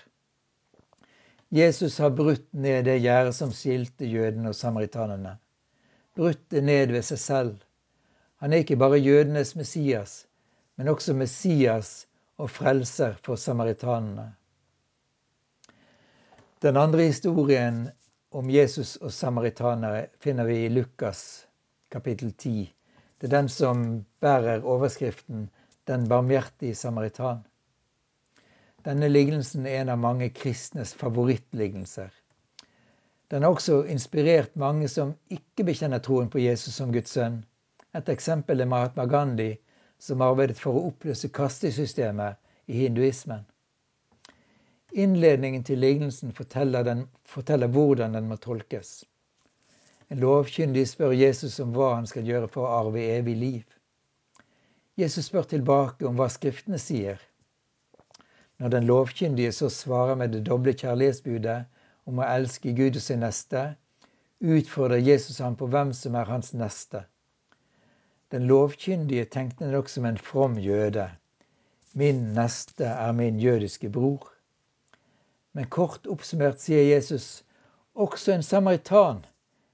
Jesus 1.51 1.97
har 1.97 2.13
brutt 2.15 2.47
ned 2.53 2.85
det 2.87 3.01
gjerdet 3.03 3.35
som 3.35 3.51
skilte 3.51 4.07
jødene 4.07 4.53
og 4.53 4.55
samaritanene. 4.55 5.35
Brutt 6.15 6.43
det 6.51 6.63
ned 6.63 6.93
ved 6.95 7.03
seg 7.03 7.19
selv. 7.19 7.55
Han 8.39 8.53
er 8.53 8.63
ikke 8.63 8.79
bare 8.79 8.99
jødenes 8.99 9.55
Messias, 9.55 10.25
men 10.75 10.87
også 10.87 11.13
Messias 11.13 12.07
og 12.37 12.49
frelser 12.49 13.17
for 13.23 13.35
samaritanene. 13.35 14.31
Den 16.61 16.77
andre 16.77 17.09
historien 17.09 17.89
om 18.31 18.49
Jesus 18.49 18.95
og 19.01 19.11
samaritanere 19.11 20.07
finner 20.23 20.47
vi 20.47 20.65
i 20.65 20.69
Lukas 20.69 21.47
kapittel 21.91 22.31
10. 22.31 22.73
Det 23.19 23.27
er 23.27 23.37
den 23.37 23.49
som 23.49 24.05
bærer 24.21 24.63
overskriften 24.63 25.49
'Den 25.87 26.07
barmhjertige 26.07 26.75
samaritan'. 26.75 27.43
Denne 28.85 29.07
lignelsen 29.09 29.65
er 29.65 29.81
en 29.81 29.89
av 29.89 29.97
mange 29.97 30.29
kristnes 30.29 30.93
favorittlignelser. 30.93 32.09
Den 33.31 33.43
har 33.43 33.49
også 33.53 33.83
inspirert 33.87 34.55
mange 34.55 34.87
som 34.87 35.13
ikke 35.29 35.63
bekjenner 35.63 35.99
troen 35.99 36.29
på 36.29 36.41
Jesus 36.41 36.75
som 36.75 36.91
Guds 36.93 37.13
sønn. 37.15 37.43
Et 37.95 38.09
eksempel 38.09 38.61
er 38.61 38.69
Mahatma 38.71 39.05
Gandhi, 39.05 39.53
som 39.99 40.21
arbeidet 40.25 40.57
for 40.59 40.75
å 40.75 40.87
oppløse 40.89 41.29
kastesystemet 41.29 42.39
i 42.67 42.81
hinduismen. 42.81 43.45
Innledningen 44.91 45.63
til 45.63 45.79
lignelsen 45.79 46.33
forteller, 46.35 46.83
den, 46.83 47.05
forteller 47.23 47.71
hvordan 47.71 48.17
den 48.17 48.27
må 48.27 48.35
tolkes. 48.35 49.03
En 50.11 50.19
lovkyndig 50.19 50.87
spør 50.89 51.13
Jesus 51.15 51.59
om 51.63 51.71
hva 51.75 51.93
han 51.93 52.09
skal 52.09 52.27
gjøre 52.27 52.49
for 52.51 52.67
å 52.67 52.81
arve 52.81 53.05
evig 53.13 53.37
liv. 53.39 53.77
Jesus 55.01 55.31
spør 55.31 55.47
tilbake 55.49 56.05
om 56.07 56.17
hva 56.19 56.27
Skriftene 56.29 56.77
sier. 56.81 57.19
Når 58.61 58.73
den 58.75 58.85
lovkyndige 58.85 59.51
så 59.57 59.69
svarer 59.73 60.15
med 60.15 60.35
det 60.35 60.43
doble 60.45 60.73
kjærlighetsbudet 60.77 61.63
om 62.05 62.19
å 62.21 62.27
elske 62.27 62.75
Gud 62.77 62.99
og 62.99 63.05
sin 63.05 63.23
neste, 63.25 63.63
utfordrer 64.41 65.01
Jesus 65.01 65.39
ham 65.41 65.57
på 65.57 65.69
hvem 65.73 65.93
som 65.97 66.15
er 66.15 66.29
hans 66.29 66.53
neste. 66.53 67.01
Den 68.31 68.45
lovkyndige 68.47 69.25
tenkte 69.25 69.71
nok 69.71 69.89
som 69.89 70.05
en 70.05 70.17
from 70.17 70.59
jøde. 70.61 71.09
Min 71.93 72.21
neste 72.37 72.85
er 72.85 73.11
min 73.11 73.39
jødiske 73.39 73.89
bror. 73.89 74.29
Men 75.53 75.67
kort 75.67 76.07
oppsummert 76.07 76.61
sier 76.61 76.85
Jesus 76.93 77.43
også 77.93 78.37
en 78.37 78.43
samaritan 78.43 79.25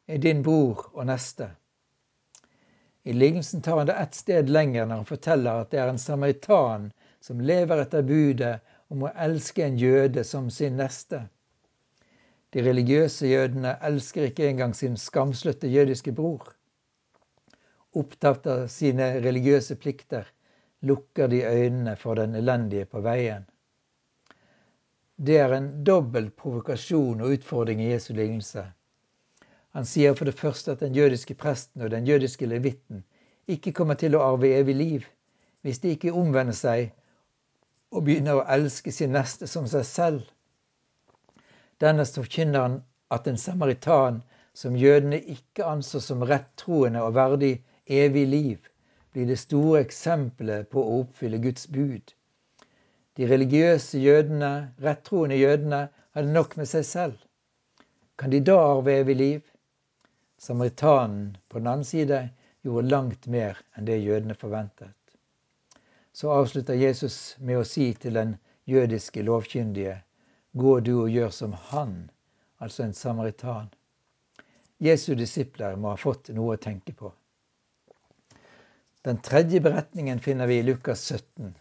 er 0.08 0.18
din 0.18 0.44
bror 0.44 0.88
og 0.94 1.06
neste. 1.06 1.52
I 3.08 3.14
lignelsen 3.14 3.62
tar 3.62 3.78
han 3.78 3.88
det 3.88 3.94
ett 3.94 4.16
sted 4.16 4.50
lenger 4.50 4.86
når 4.86 4.96
han 4.96 5.06
forteller 5.08 5.62
at 5.62 5.70
det 5.72 5.80
er 5.80 5.88
en 5.88 6.00
samaritan 6.02 6.90
som 7.24 7.40
lever 7.40 7.80
etter 7.80 8.04
budet 8.04 8.58
om 8.92 9.06
å 9.08 9.12
elske 9.26 9.64
en 9.64 9.78
jøde 9.80 10.24
som 10.28 10.50
sin 10.52 10.76
neste. 10.76 11.22
De 12.52 12.66
religiøse 12.66 13.30
jødene 13.32 13.78
elsker 13.90 14.28
ikke 14.28 14.50
engang 14.50 14.76
sin 14.76 15.00
skamsløtte 15.00 15.72
jødiske 15.72 16.12
bror. 16.20 16.50
Opptatt 17.96 18.48
av 18.52 18.68
sine 18.76 19.08
religiøse 19.24 19.80
plikter 19.80 20.28
lukker 20.92 21.32
de 21.32 21.46
øynene 21.48 21.96
for 21.96 22.20
den 22.20 22.36
elendige 22.36 22.92
på 22.92 23.06
veien. 23.08 23.48
Det 25.16 25.40
er 25.46 25.56
en 25.56 25.72
dobbel 25.88 26.28
provokasjon 26.36 27.24
og 27.24 27.40
utfordring 27.40 27.80
i 27.82 27.94
Jesu 27.94 28.12
lignelse. 28.20 28.68
Han 29.78 29.86
sier 29.86 30.16
for 30.18 30.26
det 30.26 30.34
første 30.34 30.74
at 30.74 30.80
den 30.82 30.96
jødiske 30.98 31.36
presten 31.38 31.84
og 31.86 31.92
den 31.94 32.08
jødiske 32.10 32.48
levitten 32.50 33.04
ikke 33.48 33.76
kommer 33.78 33.94
til 33.94 34.16
å 34.18 34.24
arve 34.26 34.50
evig 34.58 34.74
liv 34.76 35.04
hvis 35.62 35.84
de 35.84 35.92
ikke 35.94 36.14
omvender 36.18 36.56
seg 36.58 36.88
og 37.94 38.08
begynner 38.08 38.40
å 38.40 38.48
elske 38.56 38.90
sin 38.92 39.14
neste 39.14 39.46
som 39.48 39.68
seg 39.70 39.86
selv. 39.86 40.24
Dernest 41.78 42.18
forkynner 42.18 42.64
han 42.66 42.78
at 43.14 43.30
en 43.30 43.38
samaritan 43.38 44.24
som 44.58 44.80
jødene 44.82 45.20
ikke 45.36 45.68
anså 45.70 46.02
som 46.02 46.26
rettroende 46.26 47.04
og 47.06 47.14
verdig 47.14 47.52
evig 47.86 48.24
liv, 48.32 48.58
blir 49.14 49.30
det 49.30 49.38
store 49.38 49.84
eksempelet 49.86 50.72
på 50.74 50.82
å 50.82 51.04
oppfylle 51.04 51.38
Guds 51.44 51.68
bud. 51.70 52.16
De 53.14 53.30
religiøse 53.30 54.02
jødene, 54.02 54.72
rettroende 54.82 55.38
jødene, 55.38 55.84
hadde 56.18 56.34
nok 56.34 56.58
med 56.58 56.70
seg 56.74 56.90
selv. 56.90 57.22
Kan 58.18 58.34
de 58.34 58.42
da 58.42 58.58
arve 58.72 58.98
evig 59.04 59.20
liv? 59.22 59.46
Samaritanen 60.38 61.38
på 61.50 61.60
den 61.60 61.68
annen 61.68 61.86
side 61.86 62.30
gjorde 62.62 62.90
langt 62.90 63.28
mer 63.28 63.58
enn 63.76 63.86
det 63.86 63.98
jødene 63.98 64.36
forventet. 64.38 64.94
Så 66.14 66.32
avslutter 66.34 66.74
Jesus 66.78 67.36
med 67.40 67.60
å 67.60 67.66
si 67.66 67.94
til 67.94 68.18
den 68.18 68.36
jødiske 68.66 69.24
lovkyndige, 69.24 70.00
gå 70.54 70.80
du 70.80 70.94
og 71.04 71.10
gjør 71.14 71.30
som 71.30 71.54
han, 71.72 72.10
altså 72.58 72.84
en 72.84 72.94
samaritan. 72.94 73.70
Jesu 74.78 75.16
disipler 75.16 75.78
må 75.78 75.94
ha 75.94 75.98
fått 75.98 76.30
noe 76.34 76.56
å 76.56 76.62
tenke 76.62 76.94
på. 76.94 77.12
Den 79.06 79.22
tredje 79.24 79.62
beretningen 79.64 80.20
finner 80.20 80.50
vi 80.50 80.60
i 80.60 80.66
Lukas 80.66 81.06
17. 81.06 81.54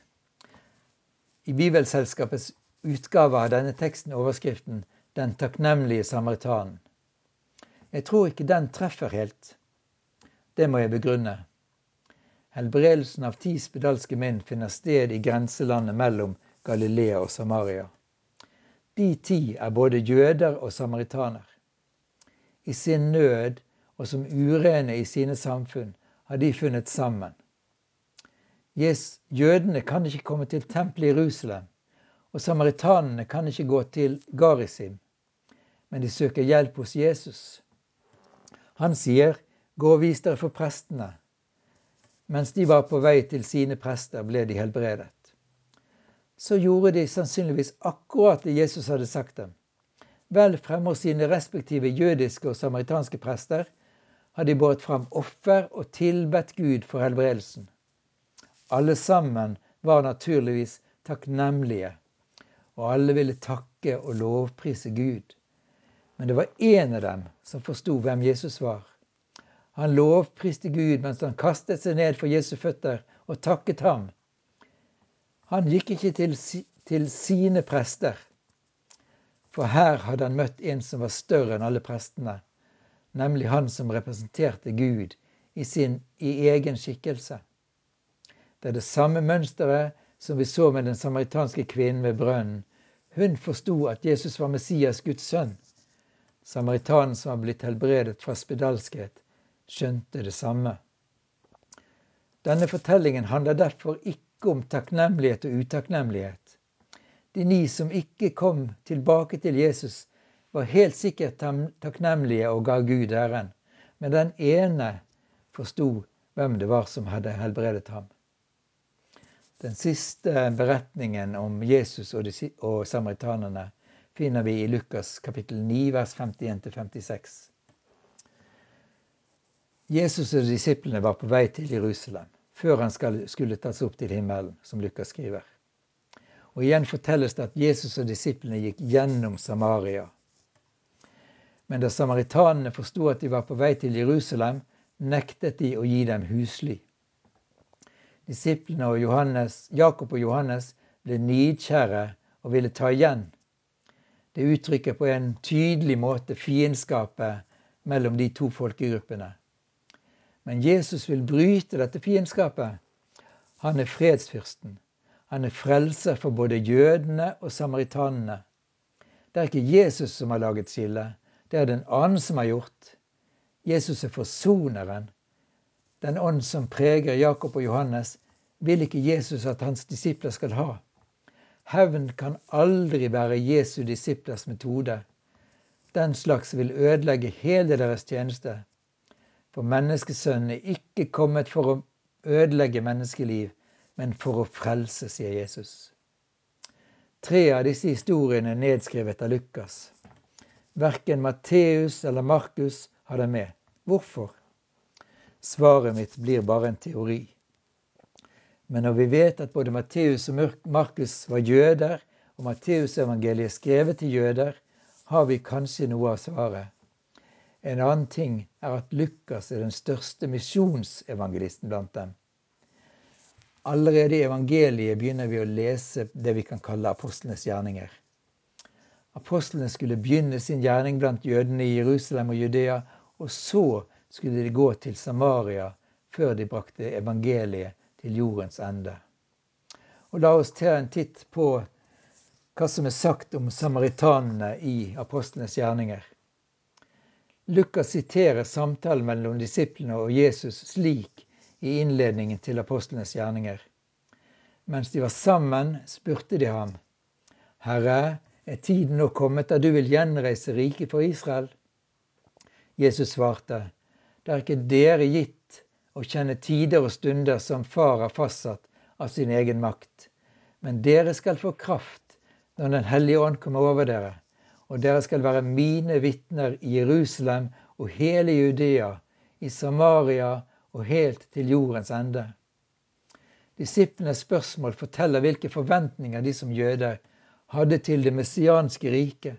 I 1.45 1.53
Bibelselskapets 1.53 2.51
utgave 2.83 3.39
av 3.39 3.53
denne 3.53 3.73
teksten 3.73 4.13
overskriften 4.13 4.85
'Den 5.15 5.35
takknemlige 5.35 6.05
samaritanen'. 6.05 6.79
Jeg 7.97 8.05
tror 8.05 8.27
ikke 8.29 8.45
den 8.45 8.67
treffer 8.69 9.09
helt. 9.09 9.55
Det 10.53 10.67
må 10.69 10.83
jeg 10.83 10.91
begrunne. 10.93 11.33
Helbredelsen 12.53 13.25
av 13.25 13.39
ti 13.41 13.55
spedalske 13.57 14.19
menn 14.21 14.43
finner 14.45 14.69
sted 14.69 15.15
i 15.17 15.21
grenselandet 15.25 15.97
mellom 15.97 16.35
Galilea 16.69 17.23
og 17.25 17.31
Samaria. 17.33 17.87
De 19.01 19.09
ti 19.17 19.57
er 19.57 19.73
både 19.73 20.05
jøder 20.05 20.61
og 20.61 20.77
samaritaner. 20.77 21.49
I 22.69 22.77
sin 22.77 23.11
nød 23.17 23.65
og 23.97 24.13
som 24.13 24.29
urene 24.29 25.01
i 25.01 25.09
sine 25.09 25.37
samfunn 25.37 25.97
har 26.29 26.37
de 26.37 26.53
funnet 26.53 26.93
sammen. 26.93 27.33
Jødene 28.77 29.81
kan 29.81 30.05
ikke 30.05 30.25
komme 30.35 30.45
til 30.45 30.69
tempelet 30.69 31.15
i 31.15 31.15
Jerusalem, 31.15 31.65
og 32.33 32.41
samaritanene 32.41 33.25
kan 33.25 33.49
ikke 33.49 33.65
gå 33.65 33.83
til 33.83 34.23
Garisim, 34.37 34.99
men 35.89 36.03
de 36.03 36.11
søker 36.11 36.43
hjelp 36.43 36.77
hos 36.77 36.97
Jesus. 36.97 37.63
Han 38.81 38.95
sier, 38.97 39.39
gå 39.81 39.95
og 39.97 40.03
vis 40.03 40.21
dere 40.25 40.37
for 40.41 40.53
prestene. 40.53 41.15
Mens 42.33 42.53
de 42.53 42.67
var 42.69 42.83
på 42.91 43.01
vei 43.01 43.21
til 43.31 43.45
sine 43.47 43.77
prester, 43.81 44.25
ble 44.27 44.45
de 44.49 44.57
helbredet. 44.59 45.13
Så 46.37 46.59
gjorde 46.61 46.93
de 46.99 47.07
sannsynligvis 47.09 47.73
akkurat 47.89 48.43
det 48.45 48.57
Jesus 48.57 48.91
hadde 48.93 49.07
sagt 49.09 49.39
dem. 49.41 49.55
Vel 50.29 50.59
fremme 50.59 50.91
hos 50.91 51.05
sine 51.07 51.29
respektive 51.31 51.89
jødiske 51.89 52.51
og 52.51 52.59
samaritanske 52.59 53.19
prester 53.23 53.65
hadde 54.37 54.53
de 54.53 54.59
båret 54.59 54.83
fram 54.83 55.07
offer 55.11 55.71
og 55.71 55.93
tilbedt 55.97 56.53
Gud 56.59 56.85
for 56.85 57.01
helbredelsen. 57.01 57.71
Alle 58.75 58.97
sammen 58.99 59.57
var 59.87 60.03
naturligvis 60.03 60.81
takknemlige, 61.07 61.95
og 62.77 62.93
alle 62.93 63.15
ville 63.15 63.39
takke 63.41 63.97
og 63.99 64.19
lovprise 64.19 64.91
Gud. 64.91 65.37
Men 66.17 66.29
det 66.29 66.35
var 66.35 66.47
én 66.59 66.95
av 66.97 67.03
dem 67.03 67.25
som 67.45 67.61
forsto 67.61 67.99
hvem 68.01 68.23
Jesus 68.23 68.61
var. 68.61 68.85
Han 69.77 69.95
lovpriste 69.95 70.69
Gud 70.69 71.03
mens 71.05 71.21
han 71.21 71.37
kastet 71.37 71.83
seg 71.83 71.99
ned 71.99 72.17
for 72.17 72.33
Jesu 72.33 72.55
føtter 72.57 73.03
og 73.27 73.43
takket 73.45 73.83
ham. 73.85 74.07
Han 75.53 75.69
gikk 75.69 75.93
ikke 75.97 76.13
til, 76.17 76.37
til 76.89 77.11
sine 77.13 77.63
prester, 77.63 78.17
for 79.53 79.69
her 79.73 80.01
hadde 80.05 80.25
han 80.27 80.39
møtt 80.39 80.61
en 80.61 80.81
som 80.85 81.05
var 81.05 81.13
større 81.13 81.55
enn 81.57 81.65
alle 81.67 81.81
prestene, 81.85 82.39
nemlig 83.17 83.49
han 83.53 83.69
som 83.73 83.93
representerte 83.93 84.73
Gud 84.77 85.15
i, 85.55 85.65
sin, 85.65 86.01
i 86.19 86.49
egen 86.51 86.77
skikkelse. 86.81 87.39
Det 88.61 88.73
er 88.73 88.77
det 88.77 88.85
samme 88.85 89.21
mønsteret 89.21 89.97
som 90.19 90.41
vi 90.41 90.45
så 90.45 90.71
med 90.73 90.85
den 90.89 90.97
samaritanske 90.97 91.65
kvinnen 91.65 92.03
ved 92.03 92.19
brønnen. 92.21 92.65
Hun 93.17 93.37
forsto 93.37 93.87
at 93.93 94.05
Jesus 94.05 94.41
var 94.41 94.49
Messias, 94.53 95.01
Guds 95.01 95.23
sønn. 95.23 95.55
Samaritanen 96.47 97.17
som 97.17 97.31
var 97.31 97.37
blitt 97.37 97.63
helbredet 97.67 98.23
fra 98.23 98.35
spedalskhet, 98.39 99.19
skjønte 99.67 100.23
det 100.23 100.35
samme. 100.35 100.77
Denne 102.47 102.69
fortellingen 102.71 103.27
handler 103.27 103.57
derfor 103.59 103.99
ikke 104.07 104.53
om 104.53 104.61
takknemlighet 104.63 105.49
og 105.49 105.57
utakknemlighet. 105.65 106.53
De 107.35 107.45
ni 107.45 107.67
som 107.69 107.91
ikke 107.91 108.31
kom 108.31 108.69
tilbake 108.87 109.41
til 109.43 109.59
Jesus, 109.59 110.07
var 110.55 110.71
helt 110.71 110.95
sikkert 110.95 111.43
takknemlige 111.83 112.55
og 112.55 112.63
ga 112.71 112.79
Gud 112.81 113.11
æren, 113.11 113.51
men 113.99 114.15
den 114.15 114.31
ene 114.39 114.93
forsto 115.51 116.05
hvem 116.39 116.61
det 116.63 116.71
var 116.71 116.87
som 116.87 117.11
hadde 117.11 117.35
helbredet 117.43 117.91
ham. 117.91 118.07
Den 119.67 119.75
siste 119.75 120.47
beretningen 120.55 121.35
om 121.35 121.59
Jesus 121.67 122.15
og 122.15 122.87
samaritanerne 122.87 123.73
finner 124.17 124.43
vi 124.43 124.61
i 124.63 124.69
Lukas 124.69 125.19
kapittel 125.19 125.59
9, 125.61 125.91
vers 125.93 126.17
51-56. 126.17 127.51
Jesus 129.87 130.33
og 130.35 130.49
disiplene 130.49 131.03
var 131.05 131.19
på 131.21 131.29
vei 131.29 131.45
til 131.53 131.69
Jerusalem 131.71 132.31
før 132.57 132.81
han 132.81 132.95
skulle 133.29 133.59
tas 133.61 133.83
opp 133.85 133.99
til 134.01 134.15
himmelen, 134.17 134.55
som 134.65 134.81
Lukas 134.81 135.13
skriver. 135.13 135.45
Og 136.57 136.65
Igjen 136.65 136.89
fortelles 136.89 137.37
det 137.37 137.51
at 137.51 137.61
Jesus 137.61 137.99
og 138.01 138.09
disiplene 138.09 138.63
gikk 138.63 138.81
gjennom 138.81 139.37
Samaria. 139.37 140.07
Men 141.69 141.85
da 141.85 141.93
samaritanene 141.93 142.73
forsto 142.73 143.11
at 143.13 143.21
de 143.21 143.29
var 143.37 143.45
på 143.45 143.61
vei 143.61 143.75
til 143.77 144.01
Jerusalem, 144.01 144.63
nektet 144.97 145.61
de 145.61 145.75
å 145.77 145.85
gi 145.85 146.07
dem 146.09 146.25
husly. 146.31 146.79
Disiplene 148.25 148.89
og 148.89 149.03
Johannes, 149.05 149.67
Jakob 149.77 150.17
og 150.17 150.25
Johannes 150.25 150.73
ble 151.05 151.21
nidkjære 151.21 152.07
og 152.47 152.57
ville 152.57 152.73
ta 152.73 152.97
igjen. 152.97 153.27
Det 154.37 154.45
uttrykker 154.45 154.93
på 154.93 155.07
en 155.09 155.31
tydelig 155.43 155.97
måte 155.99 156.35
fiendskapet 156.37 157.45
mellom 157.89 158.19
de 158.21 158.29
to 158.29 158.51
folkegruppene. 158.53 159.31
Men 160.45 160.61
Jesus 160.63 161.09
vil 161.09 161.23
bryte 161.27 161.81
dette 161.81 162.01
fiendskapet. 162.05 162.77
Han 163.65 163.81
er 163.81 163.89
fredsfyrsten. 163.89 164.77
Han 165.33 165.45
er 165.45 165.51
frelser 165.51 166.15
for 166.21 166.31
både 166.31 166.61
jødene 166.61 167.33
og 167.41 167.53
samaritanene. 167.53 168.43
Det 169.33 169.41
er 169.41 169.49
ikke 169.49 169.79
Jesus 169.79 170.11
som 170.11 170.31
har 170.31 170.39
laget 170.39 170.71
skillet, 170.71 171.17
det 171.51 171.59
er 171.61 171.65
det 171.65 171.75
en 171.75 171.89
annen 171.89 172.21
som 172.21 172.37
har 172.37 172.45
gjort. 172.45 172.93
Jesus 173.65 174.05
er 174.05 174.09
forsoneren. 174.09 175.11
Den 176.03 176.19
ånd 176.19 176.43
som 176.43 176.69
preger 176.69 177.15
Jakob 177.15 177.57
og 177.57 177.65
Johannes, 177.65 178.19
vil 178.61 178.83
ikke 178.83 179.03
Jesus 179.03 179.47
at 179.47 179.61
hans 179.63 179.85
disipler 179.85 180.31
skal 180.31 180.53
ha. 180.53 180.77
Hevn 181.67 182.13
kan 182.17 182.37
aldri 182.55 183.09
være 183.13 183.39
Jesu 183.43 183.83
disiplers 183.83 184.47
metode. 184.47 185.01
Den 185.95 186.15
slags 186.15 186.57
vil 186.57 186.71
ødelegge 186.71 187.33
hele 187.41 187.79
deres 187.79 188.05
tjeneste. 188.05 188.61
For 189.51 189.67
menneskesønnen 189.67 190.51
er 190.51 190.77
ikke 190.77 191.09
kommet 191.11 191.49
for 191.49 191.73
å 191.73 191.77
ødelegge 192.25 192.85
menneskeliv, 192.87 193.51
men 193.97 194.15
for 194.15 194.43
å 194.43 194.47
frelse, 194.47 195.09
sier 195.11 195.33
Jesus. 195.41 195.93
Tre 197.27 197.43
av 197.57 197.65
disse 197.67 197.91
historiene 197.91 198.53
er 198.55 198.63
nedskrevet 198.63 199.23
av 199.27 199.33
Lukas. 199.33 199.79
Verken 200.79 201.25
Matteus 201.25 202.05
eller 202.05 202.23
Markus 202.23 202.85
har 203.11 203.19
det 203.19 203.31
med. 203.33 203.51
Hvorfor? 203.85 204.31
Svaret 205.41 205.97
mitt 205.97 206.15
blir 206.17 206.47
bare 206.47 206.69
en 206.69 206.77
teori. 206.77 207.25
Men 208.67 208.83
når 208.83 208.95
vi 208.99 209.07
vet 209.07 209.41
at 209.41 209.53
både 209.55 209.71
Matteus 209.71 210.29
og 210.29 210.41
Markus 210.67 211.15
var 211.31 211.39
jøder, 211.39 212.01
og 212.37 212.49
Matteusevangeliet 212.49 213.55
skrevet 213.55 214.01
til 214.01 214.15
jøder, 214.19 214.57
har 215.07 215.29
vi 215.29 215.39
kanskje 215.39 215.87
noe 215.93 216.11
av 216.13 216.19
svaret. 216.19 216.73
En 217.63 217.81
annen 217.81 218.07
ting 218.11 218.41
er 218.63 218.81
at 218.81 218.93
Lukas 218.95 219.53
er 219.55 219.63
den 219.63 219.75
største 219.75 220.27
misjonsevangelisten 220.31 221.71
blant 221.71 221.93
dem. 221.95 222.13
Allerede 223.67 224.19
i 224.19 224.27
evangeliet 224.27 224.99
begynner 224.99 225.31
vi 225.31 225.41
å 225.43 225.47
lese 225.47 226.09
det 226.15 226.37
vi 226.37 226.45
kan 226.47 226.63
kalle 226.63 226.91
apostlenes 226.91 227.47
gjerninger. 227.47 227.89
Apostlene 229.19 229.71
skulle 229.73 229.99
begynne 229.99 230.39
sin 230.43 230.63
gjerning 230.63 231.01
blant 231.03 231.25
jødene 231.27 231.65
i 231.65 231.79
Jerusalem 231.79 232.35
og 232.35 232.43
Judea, 232.43 232.83
og 233.19 233.31
så 233.33 233.65
skulle 234.11 234.43
de 234.43 234.53
gå 234.55 234.69
til 234.83 234.99
Samaria 234.99 235.71
før 236.15 236.35
de 236.37 236.47
brakte 236.51 236.93
evangeliet 236.99 237.76
til 238.01 238.17
jordens 238.17 238.61
ende. 238.61 238.97
Og 240.11 240.21
La 240.23 240.35
oss 240.37 240.53
ta 240.57 240.77
en 240.77 240.89
titt 240.93 241.27
på 241.31 241.49
hva 242.57 242.69
som 242.73 242.87
er 242.89 242.95
sagt 242.95 243.35
om 243.37 243.51
samaritanene 243.53 244.55
i 244.65 244.77
apostlenes 244.99 245.59
gjerninger. 245.59 246.05
Lukas 247.47 247.93
siterer 247.95 248.45
samtalen 248.45 249.07
mellom 249.07 249.39
disiplene 249.39 249.99
og 250.01 250.13
Jesus 250.13 250.63
slik 250.73 251.27
i 251.61 251.79
innledningen 251.83 252.41
til 252.43 252.59
apostlenes 252.59 253.13
gjerninger. 253.15 253.61
Mens 254.67 254.91
de 254.91 255.03
var 255.05 255.13
sammen, 255.15 255.77
spurte 255.87 256.41
de 256.43 256.49
ham, 256.51 256.73
Herre, 257.63 258.19
er 258.47 258.59
tiden 258.63 258.99
nå 258.99 259.09
kommet 259.15 259.51
da 259.51 259.61
du 259.63 259.69
vil 259.75 259.89
gjenreise 259.91 260.55
riket 260.57 260.91
for 260.91 261.07
Israel? 261.07 261.47
Jesus 262.77 263.15
svarte, 263.15 263.61
det 264.23 264.33
er 264.33 264.43
ikke 264.43 264.59
dere 264.71 265.07
gitt 265.11 265.36
å 265.97 266.05
kjenne 266.05 266.37
tider 266.45 266.85
og 266.85 266.93
stunder 266.93 267.41
som 267.41 267.65
Far 267.65 268.03
har 268.05 268.13
fastsatt 268.13 268.63
av 269.01 269.09
sin 269.09 269.31
egen 269.33 269.63
makt, 269.63 270.11
men 270.61 270.83
dere 270.85 271.15
skal 271.17 271.41
få 271.41 271.55
kraft 271.57 272.19
når 272.57 272.69
Den 272.73 272.85
hellige 272.89 273.21
ånd 273.21 273.41
kommer 273.41 273.69
over 273.71 273.89
dere, 273.89 274.13
og 274.69 274.81
dere 274.81 275.03
skal 275.05 275.25
være 275.25 275.43
mine 275.45 275.99
vitner 276.01 276.57
i 276.61 276.79
Jerusalem 276.79 277.51
og 277.77 277.91
hele 277.93 278.33
Judea, 278.33 278.95
i 279.41 279.49
Samaria 279.53 280.31
og 280.73 280.85
helt 280.89 281.27
til 281.33 281.51
jordens 281.53 281.91
ende. 281.93 282.25
Disiplenes 283.57 284.25
spørsmål 284.25 284.73
forteller 284.77 285.21
hvilke 285.25 285.49
forventninger 285.53 286.25
de 286.25 286.33
som 286.37 286.53
jøder 286.53 286.97
hadde 287.53 287.79
til 287.79 288.05
det 288.05 288.13
messianske 288.13 288.91
riket. 288.93 289.37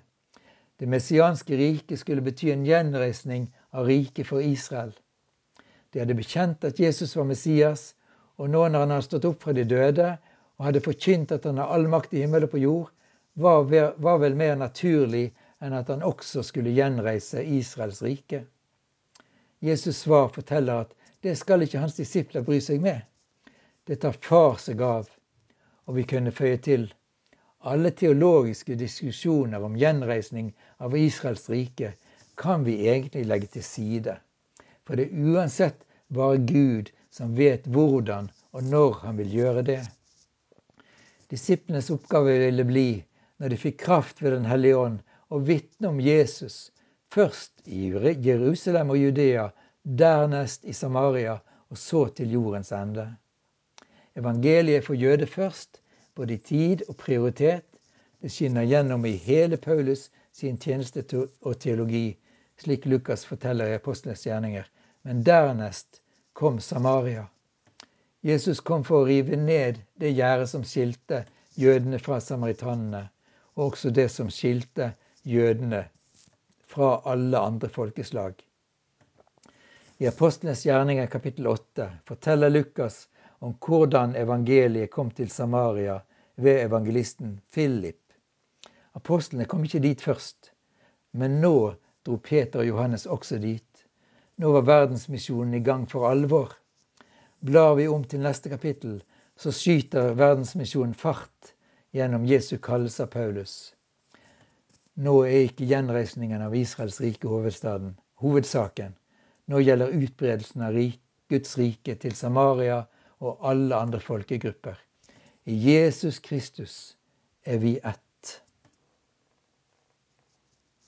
Det 0.78 0.90
messianske 0.90 1.58
riket 1.58 2.00
skulle 2.00 2.26
bety 2.26 2.50
en 2.54 2.66
gjenreisning 2.66 3.50
av 3.74 3.90
riket 3.90 4.30
for 4.30 4.42
Israel. 4.42 4.94
De 5.98 6.02
hadde 6.04 6.14
bekjent 6.14 6.66
at 6.68 6.78
Jesus 6.78 7.16
var 7.18 7.26
Messias, 7.26 7.96
og 8.38 8.52
nå 8.54 8.60
når 8.70 8.84
han 8.84 8.92
hadde 8.94 9.06
stått 9.08 9.24
opp 9.26 9.40
fra 9.42 9.54
de 9.58 9.64
døde 9.66 10.12
og 10.60 10.66
hadde 10.68 10.82
forkynt 10.86 11.32
at 11.34 11.48
han 11.50 11.58
har 11.58 11.72
all 11.74 11.88
makt 11.90 12.12
i 12.14 12.20
himmel 12.22 12.44
og 12.46 12.52
på 12.52 12.60
jord, 12.62 12.92
var 13.34 14.20
vel 14.22 14.36
mer 14.38 14.54
naturlig 14.60 15.24
enn 15.58 15.74
at 15.74 15.90
han 15.90 16.06
også 16.06 16.44
skulle 16.46 16.76
gjenreise 16.78 17.42
Israels 17.42 18.04
rike. 18.06 18.44
Jesus' 19.66 20.04
svar 20.04 20.30
forteller 20.36 20.84
at 20.84 20.94
det 21.26 21.34
skal 21.42 21.66
ikke 21.66 21.82
hans 21.82 21.98
disipler 21.98 22.46
bry 22.46 22.60
seg 22.62 22.86
med. 22.86 23.02
Det 23.90 23.98
tar 24.06 24.22
far 24.22 24.62
seg 24.62 24.86
av. 24.86 25.10
Og 25.90 25.98
vi 25.98 26.06
kunne 26.14 26.36
føye 26.44 26.62
til 26.62 26.86
alle 27.66 27.90
teologiske 27.90 28.78
diskusjoner 28.78 29.66
om 29.66 29.82
gjenreisning 29.82 30.54
av 30.78 30.94
Israels 30.94 31.50
rike 31.50 31.96
kan 32.38 32.70
vi 32.70 32.84
egentlig 32.86 33.26
legge 33.26 33.50
til 33.58 33.66
side. 33.66 34.20
For 34.86 34.94
det 34.94 35.10
er 35.10 35.34
uansett 35.34 35.87
bare 36.14 36.38
Gud 36.38 36.92
som 37.12 37.36
vet 37.36 37.68
hvordan 37.68 38.30
og 38.52 38.64
når 38.64 39.00
han 39.04 39.18
vil 39.20 39.34
gjøre 39.40 39.64
det. 39.68 39.82
Disiplenes 41.30 41.90
oppgave 41.92 42.38
ville 42.40 42.64
bli, 42.68 42.90
når 43.38 43.52
de 43.52 43.60
fikk 43.60 43.82
kraft 43.84 44.22
ved 44.24 44.32
Den 44.32 44.48
hellige 44.48 44.78
ånd, 44.78 45.00
å 45.30 45.40
vitne 45.44 45.90
om 45.92 46.00
Jesus, 46.00 46.72
først 47.12 47.68
i 47.68 47.90
Jerusalem 47.92 48.94
og 48.96 49.02
Judea, 49.02 49.50
dernest 49.84 50.66
i 50.66 50.74
Samaria 50.74 51.40
og 51.70 51.78
så 51.78 52.08
til 52.16 52.32
jordens 52.32 52.72
ende. 52.72 53.10
Evangeliet 54.16 54.86
for 54.86 54.96
jøder 54.96 55.28
først, 55.28 55.82
både 56.16 56.34
i 56.34 56.38
tid 56.38 56.86
og 56.88 56.98
prioritet. 56.98 57.66
Det 58.22 58.32
skinner 58.32 58.66
gjennom 58.66 59.06
i 59.06 59.14
hele 59.22 59.58
Paulus 59.58 60.08
sin 60.34 60.58
tjeneste 60.58 61.04
og 61.42 61.60
teologi, 61.60 62.18
slik 62.58 62.86
Lukas 62.86 63.26
forteller 63.26 63.70
i 63.70 63.78
Apostlenes 63.78 64.26
gjerninger. 64.26 64.66
Men 65.08 65.24
dernest 65.24 66.02
kom 66.34 66.60
Samaria. 66.60 67.28
Jesus 68.22 68.60
kom 68.60 68.84
for 68.84 69.06
å 69.06 69.08
rive 69.08 69.38
ned 69.40 69.78
det 69.96 70.10
gjerdet 70.12 70.50
som 70.52 70.66
skilte 70.68 71.22
jødene 71.56 71.96
fra 72.04 72.18
samaritanene, 72.20 73.06
og 73.56 73.70
også 73.70 73.94
det 73.96 74.10
som 74.12 74.28
skilte 74.28 74.90
jødene 75.24 75.86
fra 76.68 76.90
alle 77.08 77.40
andre 77.40 77.70
folkeslag. 77.72 78.36
I 80.04 80.10
Apostlenes 80.12 80.66
gjerninger 80.68 81.08
kapittel 81.08 81.48
8 81.54 81.88
forteller 82.12 82.52
Lukas 82.52 83.06
om 83.40 83.56
hvordan 83.64 84.18
evangeliet 84.20 84.92
kom 84.92 85.14
til 85.16 85.32
Samaria 85.32 86.02
ved 86.36 86.66
evangelisten 86.66 87.38
Philip. 87.56 88.04
Apostlene 89.00 89.48
kom 89.48 89.64
ikke 89.64 89.86
dit 89.88 90.04
først, 90.04 90.52
men 91.16 91.40
nå 91.40 91.56
dro 92.04 92.20
Peter 92.20 92.66
og 92.66 92.74
Johannes 92.74 93.08
også 93.08 93.40
dit. 93.40 93.67
Nå 94.38 94.52
var 94.54 94.66
verdensmisjonen 94.70 95.54
i 95.58 95.64
gang 95.66 95.88
for 95.90 96.10
alvor. 96.10 96.52
Blar 97.40 97.76
vi 97.76 97.88
om 97.88 98.04
til 98.04 98.22
neste 98.22 98.50
kapittel, 98.50 99.00
så 99.38 99.52
skyter 99.54 100.14
verdensmisjonen 100.18 100.94
fart 100.98 101.54
gjennom 101.94 102.26
Jesu 102.26 102.58
kallelse 102.62 103.06
av 103.06 103.14
Paulus. 103.14 103.56
Nå 104.98 105.20
er 105.26 105.48
ikke 105.48 105.70
gjenreisningen 105.70 106.42
av 106.42 106.56
Israels 106.58 107.02
rike 107.02 107.30
hovedstaden 107.30 107.96
hovedsaken. 108.22 108.96
Nå 109.48 109.62
gjelder 109.62 109.94
utbredelsen 109.94 110.66
av 110.66 110.78
Guds 111.30 111.58
rike 111.60 111.96
til 112.02 112.16
Samaria 112.16 112.84
og 113.20 113.46
alle 113.46 113.76
andre 113.76 114.00
folkegrupper. 114.00 114.78
I 115.46 115.54
Jesus 115.54 116.20
Kristus 116.20 116.98
er 117.46 117.58
vi 117.58 117.78
ett. 117.84 118.07